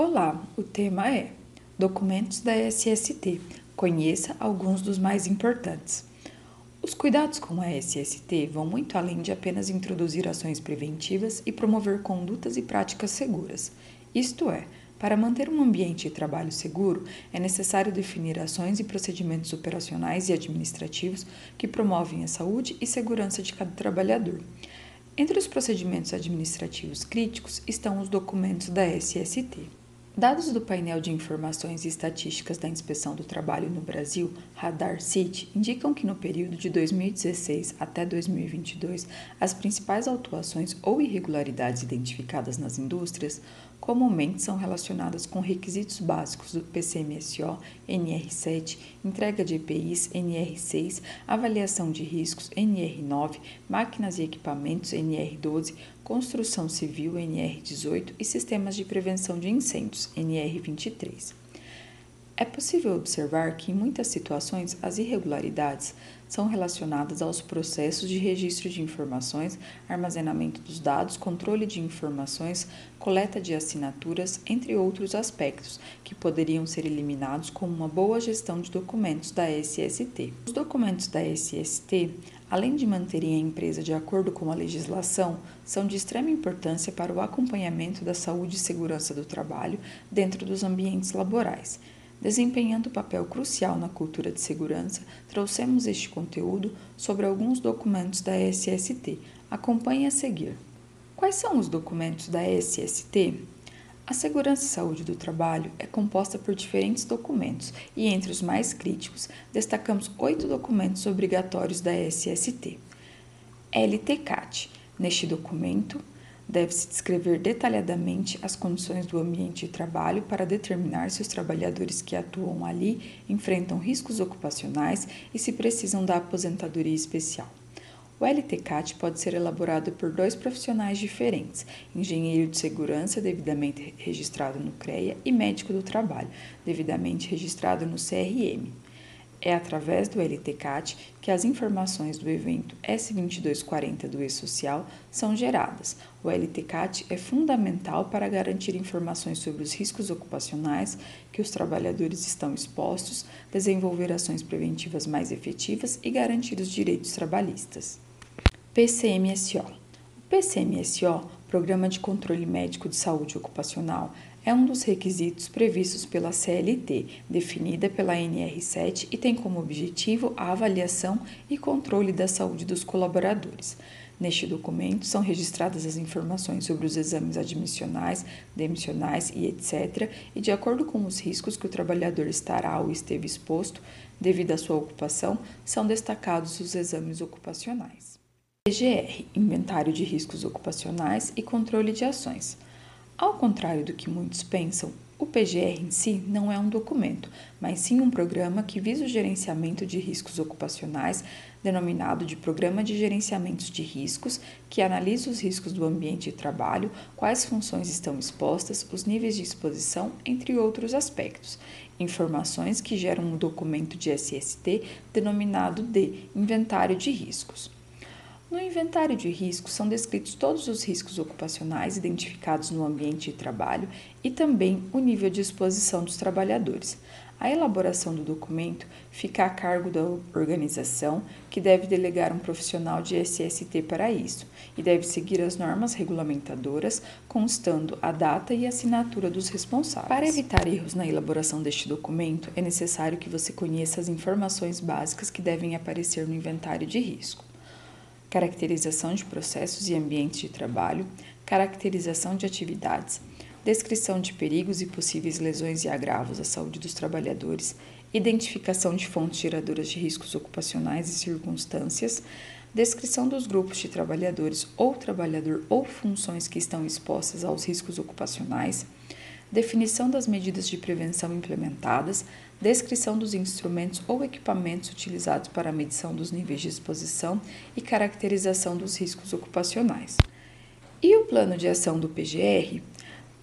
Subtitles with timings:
[0.00, 1.32] Olá, o tema é
[1.76, 3.40] Documentos da SST.
[3.74, 6.04] Conheça alguns dos mais importantes.
[6.80, 12.00] Os cuidados com a SST vão muito além de apenas introduzir ações preventivas e promover
[12.00, 13.72] condutas e práticas seguras.
[14.14, 14.68] Isto é,
[15.00, 20.32] para manter um ambiente de trabalho seguro, é necessário definir ações e procedimentos operacionais e
[20.32, 21.26] administrativos
[21.58, 24.40] que promovem a saúde e segurança de cada trabalhador.
[25.16, 29.77] Entre os procedimentos administrativos críticos estão os documentos da SST.
[30.18, 35.48] Dados do painel de informações e estatísticas da Inspeção do Trabalho no Brasil, Radar City,
[35.54, 39.06] indicam que no período de 2016 até 2022,
[39.40, 43.40] as principais autuações ou irregularidades identificadas nas indústrias
[43.80, 52.02] comumente são relacionadas com requisitos básicos do PCMSO, NR7, entrega de EPIs, NR6, avaliação de
[52.02, 53.38] riscos, NR9,
[53.68, 55.74] máquinas e equipamentos, NR12,
[56.04, 61.34] construção civil, NR18 e sistemas de prevenção de incêndios, NR23.
[62.40, 65.92] É possível observar que, em muitas situações, as irregularidades
[66.28, 69.58] são relacionadas aos processos de registro de informações,
[69.88, 76.86] armazenamento dos dados, controle de informações, coleta de assinaturas, entre outros aspectos, que poderiam ser
[76.86, 80.32] eliminados com uma boa gestão de documentos da SST.
[80.46, 82.08] Os documentos da SST,
[82.48, 87.12] além de manterem a empresa de acordo com a legislação, são de extrema importância para
[87.12, 91.80] o acompanhamento da saúde e segurança do trabalho dentro dos ambientes laborais.
[92.20, 99.18] Desempenhando papel crucial na cultura de segurança, trouxemos este conteúdo sobre alguns documentos da SST.
[99.48, 100.56] Acompanhe a seguir.
[101.14, 103.34] Quais são os documentos da SST?
[104.04, 108.72] A segurança e saúde do trabalho é composta por diferentes documentos e, entre os mais
[108.72, 112.78] críticos, destacamos oito documentos obrigatórios da SST.
[113.70, 114.70] LTCAT.
[114.98, 116.00] Neste documento,
[116.48, 122.16] Deve-se descrever detalhadamente as condições do ambiente de trabalho para determinar se os trabalhadores que
[122.16, 127.52] atuam ali enfrentam riscos ocupacionais e se precisam da aposentadoria especial.
[128.18, 134.72] O LTCAT pode ser elaborado por dois profissionais diferentes: engenheiro de segurança, devidamente registrado no
[134.72, 136.28] CREA, e médico do trabalho,
[136.64, 138.72] devidamente registrado no CRM.
[139.40, 145.96] É através do LTCAT que as informações do evento S2240 do E-Social são geradas.
[146.24, 150.98] O LTCAT é fundamental para garantir informações sobre os riscos ocupacionais
[151.32, 158.00] que os trabalhadores estão expostos, desenvolver ações preventivas mais efetivas e garantir os direitos trabalhistas.
[158.74, 159.58] PCMSO.
[159.60, 164.12] O PCMSO, Programa de Controle Médico de Saúde Ocupacional,
[164.44, 170.52] é um dos requisitos previstos pela CLT, definida pela NR7 e tem como objetivo a
[170.52, 173.76] avaliação e controle da saúde dos colaboradores.
[174.20, 180.50] Neste documento são registradas as informações sobre os exames admissionais, demissionais e etc., e de
[180.50, 183.80] acordo com os riscos que o trabalhador estará ou esteve exposto
[184.20, 188.18] devido à sua ocupação, são destacados os exames ocupacionais.
[188.66, 192.58] PGR Inventário de Riscos Ocupacionais e Controle de Ações.
[193.18, 197.28] Ao contrário do que muitos pensam, o PGR em si não é um documento,
[197.60, 201.24] mas sim um programa que visa o gerenciamento de riscos ocupacionais,
[201.60, 204.40] denominado de Programa de Gerenciamento de Riscos,
[204.70, 209.42] que analisa os riscos do ambiente de trabalho, quais funções estão expostas, os níveis de
[209.42, 211.58] exposição, entre outros aspectos.
[211.98, 217.77] Informações que geram um documento de SST denominado de Inventário de Riscos.
[218.50, 223.86] No inventário de riscos são descritos todos os riscos ocupacionais identificados no ambiente de trabalho
[224.24, 226.96] e também o nível de exposição dos trabalhadores.
[227.38, 230.02] A elaboração do documento fica a cargo da
[230.34, 234.46] organização, que deve delegar um profissional de SST para isso,
[234.78, 240.08] e deve seguir as normas regulamentadoras, constando a data e assinatura dos responsáveis.
[240.08, 245.30] Para evitar erros na elaboração deste documento, é necessário que você conheça as informações básicas
[245.30, 247.47] que devem aparecer no inventário de risco
[248.30, 251.06] caracterização de processos e ambientes de trabalho,
[251.46, 253.20] caracterização de atividades,
[253.64, 257.74] descrição de perigos e possíveis lesões e agravos à saúde dos trabalhadores,
[258.12, 262.22] identificação de fontes geradoras de riscos ocupacionais e circunstâncias,
[262.74, 268.86] descrição dos grupos de trabalhadores ou trabalhador ou funções que estão expostas aos riscos ocupacionais,
[269.50, 272.24] definição das medidas de prevenção implementadas,
[272.60, 277.40] descrição dos instrumentos ou equipamentos utilizados para a medição dos níveis de exposição
[277.76, 280.16] e caracterização dos riscos ocupacionais.
[281.02, 282.82] E o plano de ação do PGR?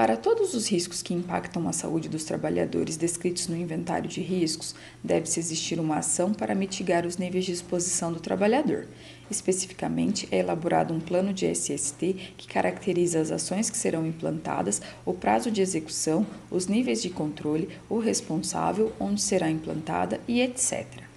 [0.00, 4.74] Para todos os riscos que impactam a saúde dos trabalhadores descritos no inventário de riscos,
[5.04, 8.86] deve-se existir uma ação para mitigar os níveis de exposição do trabalhador.
[9.30, 15.12] Especificamente, é elaborado um plano de SST que caracteriza as ações que serão implantadas, o
[15.12, 21.09] prazo de execução, os níveis de controle, o responsável, onde será implantada e etc.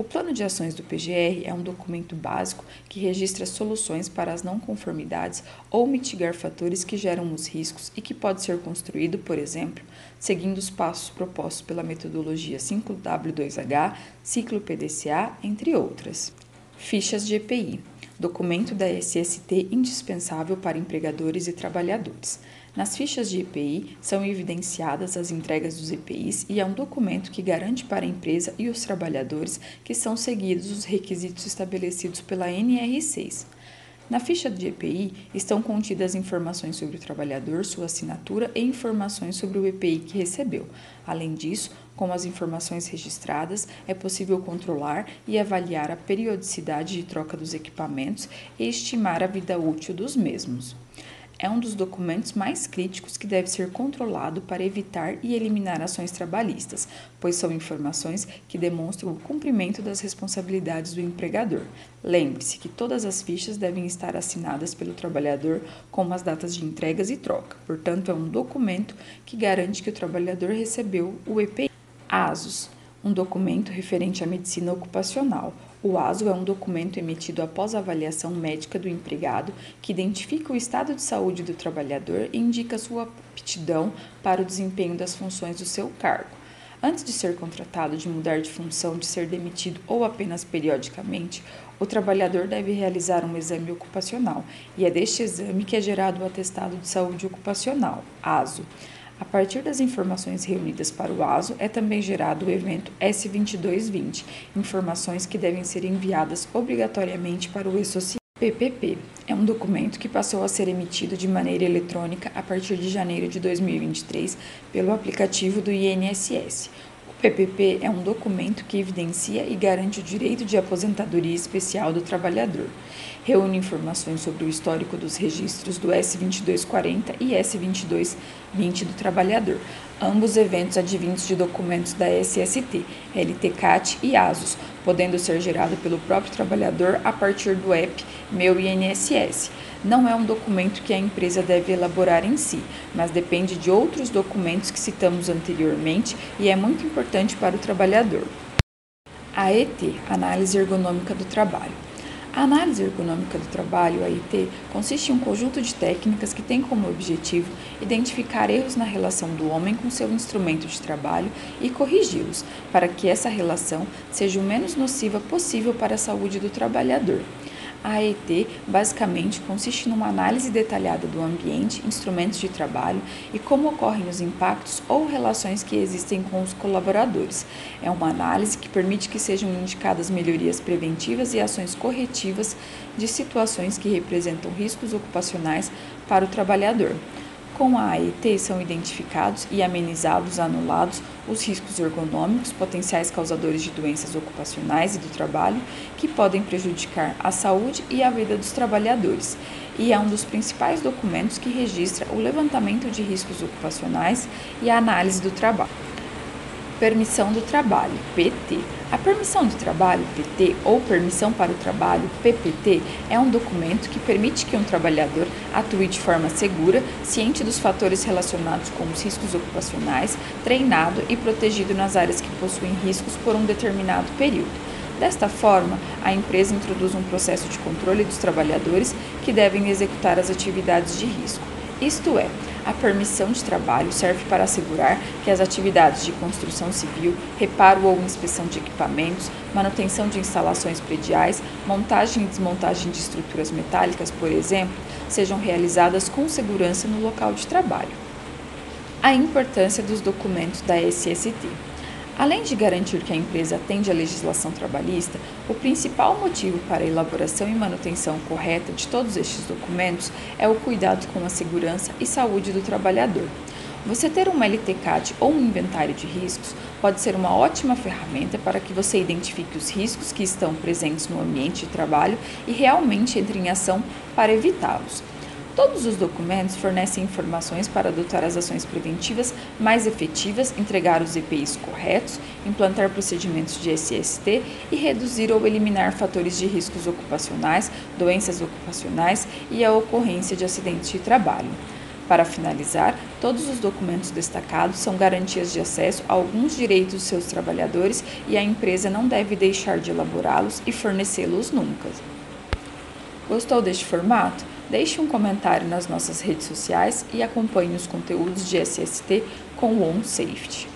[0.00, 4.42] O Plano de Ações do PGR é um documento básico que registra soluções para as
[4.42, 9.36] não conformidades ou mitigar fatores que geram os riscos e que pode ser construído, por
[9.38, 9.84] exemplo,
[10.18, 16.32] seguindo os passos propostos pela metodologia 5W2H, ciclo PDCA, entre outras.
[16.78, 17.78] Fichas de EPI
[18.20, 22.38] documento da SST indispensável para empregadores e trabalhadores.
[22.76, 27.40] Nas fichas de EPI são evidenciadas as entregas dos EPIs e é um documento que
[27.40, 33.46] garante para a empresa e os trabalhadores que são seguidos os requisitos estabelecidos pela NR6.
[34.10, 39.56] Na ficha de EPI estão contidas informações sobre o trabalhador, sua assinatura e informações sobre
[39.56, 40.66] o EPI que recebeu.
[41.06, 47.36] Além disso, com as informações registradas, é possível controlar e avaliar a periodicidade de troca
[47.36, 48.28] dos equipamentos
[48.58, 50.74] e estimar a vida útil dos mesmos
[51.42, 56.10] é um dos documentos mais críticos que deve ser controlado para evitar e eliminar ações
[56.10, 56.86] trabalhistas,
[57.18, 61.62] pois são informações que demonstram o cumprimento das responsabilidades do empregador.
[62.04, 67.08] Lembre-se que todas as fichas devem estar assinadas pelo trabalhador com as datas de entregas
[67.08, 68.94] e troca, portanto, é um documento
[69.24, 71.70] que garante que o trabalhador recebeu o EPI.
[72.06, 72.68] ASUS
[73.02, 78.30] um documento referente à medicina ocupacional o ASO é um documento emitido após a avaliação
[78.30, 83.90] médica do empregado que identifica o estado de saúde do trabalhador e indica sua aptidão
[84.22, 86.40] para o desempenho das funções do seu cargo.
[86.82, 91.42] Antes de ser contratado, de mudar de função, de ser demitido ou apenas periodicamente,
[91.78, 94.44] o trabalhador deve realizar um exame ocupacional
[94.76, 98.66] e é deste exame que é gerado o atestado de saúde ocupacional, ASO.
[99.20, 104.24] A partir das informações reunidas para o ASO, é também gerado o evento S2220,
[104.56, 108.18] informações que devem ser enviadas obrigatoriamente para o e-social.
[108.40, 108.96] PPP
[109.28, 113.28] é um documento que passou a ser emitido de maneira eletrônica a partir de janeiro
[113.28, 114.38] de 2023
[114.72, 116.70] pelo aplicativo do INSS.
[117.20, 122.00] O PPP é um documento que evidencia e garante o direito de aposentadoria especial do
[122.00, 122.66] trabalhador
[123.24, 129.58] reúne informações sobre o histórico dos registros do S2240 e S2220 do trabalhador,
[130.00, 132.84] ambos eventos advindos de documentos da SST,
[133.14, 139.50] LTCAT e ASUS, podendo ser gerado pelo próprio trabalhador a partir do app Meu INSS.
[139.82, 142.60] Não é um documento que a empresa deve elaborar em si,
[142.94, 148.26] mas depende de outros documentos que citamos anteriormente e é muito importante para o trabalhador.
[149.34, 151.72] AET Análise Ergonômica do Trabalho.
[152.32, 156.88] A análise ergonômica do trabalho, AIT, consiste em um conjunto de técnicas que tem como
[156.88, 157.50] objetivo
[157.82, 161.30] identificar erros na relação do homem com seu instrumento de trabalho
[161.60, 166.48] e corrigi-los, para que essa relação seja o menos nociva possível para a saúde do
[166.48, 167.20] trabalhador.
[167.82, 173.00] A AET basicamente consiste numa análise detalhada do ambiente, instrumentos de trabalho
[173.32, 177.46] e como ocorrem os impactos ou relações que existem com os colaboradores.
[177.82, 182.54] É uma análise que permite que sejam indicadas melhorias preventivas e ações corretivas
[182.98, 185.72] de situações que representam riscos ocupacionais
[186.06, 186.94] para o trabalhador.
[187.60, 194.16] Com a AET são identificados e amenizados, anulados os riscos ergonômicos, potenciais causadores de doenças
[194.16, 195.60] ocupacionais e do trabalho,
[195.98, 199.36] que podem prejudicar a saúde e a vida dos trabalhadores,
[199.78, 204.26] e é um dos principais documentos que registra o levantamento de riscos ocupacionais
[204.62, 205.89] e a análise do trabalho.
[206.80, 208.58] Permissão do trabalho, PT.
[208.90, 213.98] A permissão do trabalho, PT, ou permissão para o trabalho, PPT, é um documento que
[213.98, 219.34] permite que um trabalhador atue de forma segura, ciente dos fatores relacionados com os riscos
[219.34, 224.48] ocupacionais, treinado e protegido nas áreas que possuem riscos por um determinado período.
[224.98, 230.30] Desta forma, a empresa introduz um processo de controle dos trabalhadores que devem executar as
[230.30, 231.44] atividades de risco.
[231.78, 232.26] Isto é,
[232.64, 238.00] a permissão de trabalho serve para assegurar que as atividades de construção civil, reparo ou
[238.00, 244.74] inspeção de equipamentos, manutenção de instalações prediais, montagem e desmontagem de estruturas metálicas, por exemplo,
[245.08, 248.10] sejam realizadas com segurança no local de trabalho.
[249.02, 251.48] A importância dos documentos da SST.
[252.18, 256.86] Além de garantir que a empresa atende à legislação trabalhista, o principal motivo para a
[256.86, 262.06] elaboração e manutenção correta de todos estes documentos é o cuidado com a segurança e
[262.06, 263.26] saúde do trabalhador.
[263.86, 268.60] Você ter uma LTCAD ou um inventário de riscos pode ser uma ótima ferramenta para
[268.60, 273.38] que você identifique os riscos que estão presentes no ambiente de trabalho e realmente entre
[273.38, 273.82] em ação
[274.14, 275.02] para evitá-los.
[275.56, 281.56] Todos os documentos fornecem informações para adotar as ações preventivas mais efetivas, entregar os EPIs
[281.56, 289.26] corretos, implantar procedimentos de SST e reduzir ou eliminar fatores de riscos ocupacionais, doenças ocupacionais
[289.50, 291.50] e a ocorrência de acidentes de trabalho.
[292.06, 297.26] Para finalizar, todos os documentos destacados são garantias de acesso a alguns direitos dos seus
[297.26, 301.88] trabalhadores e a empresa não deve deixar de elaborá-los e fornecê-los nunca.
[303.28, 304.44] Gostou deste formato?
[304.70, 309.24] Deixe um comentário nas nossas redes sociais e acompanhe os conteúdos de SST
[309.56, 310.69] com o OnSafety.